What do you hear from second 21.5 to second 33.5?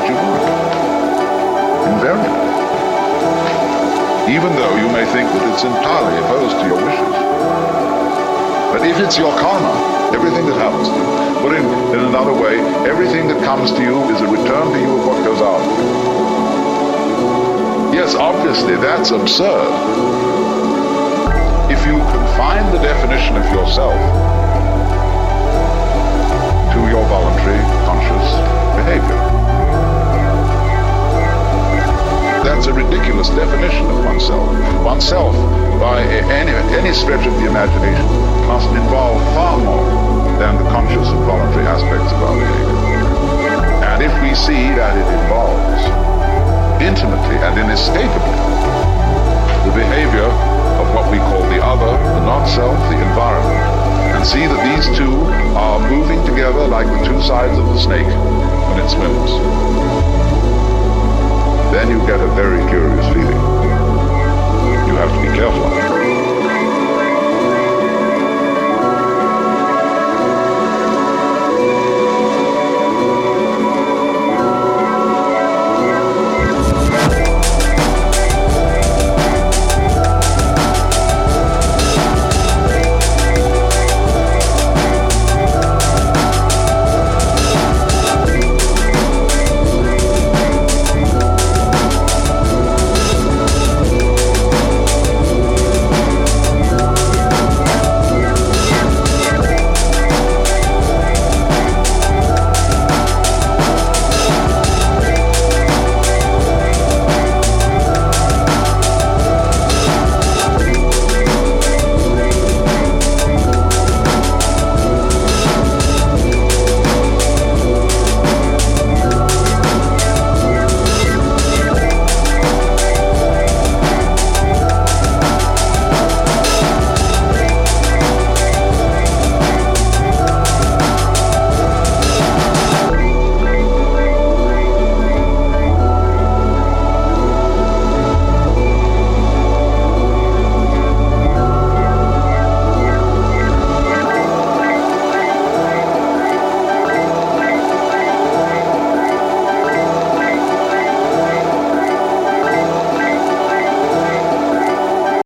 If you confine the definition of yourself that's a ridiculous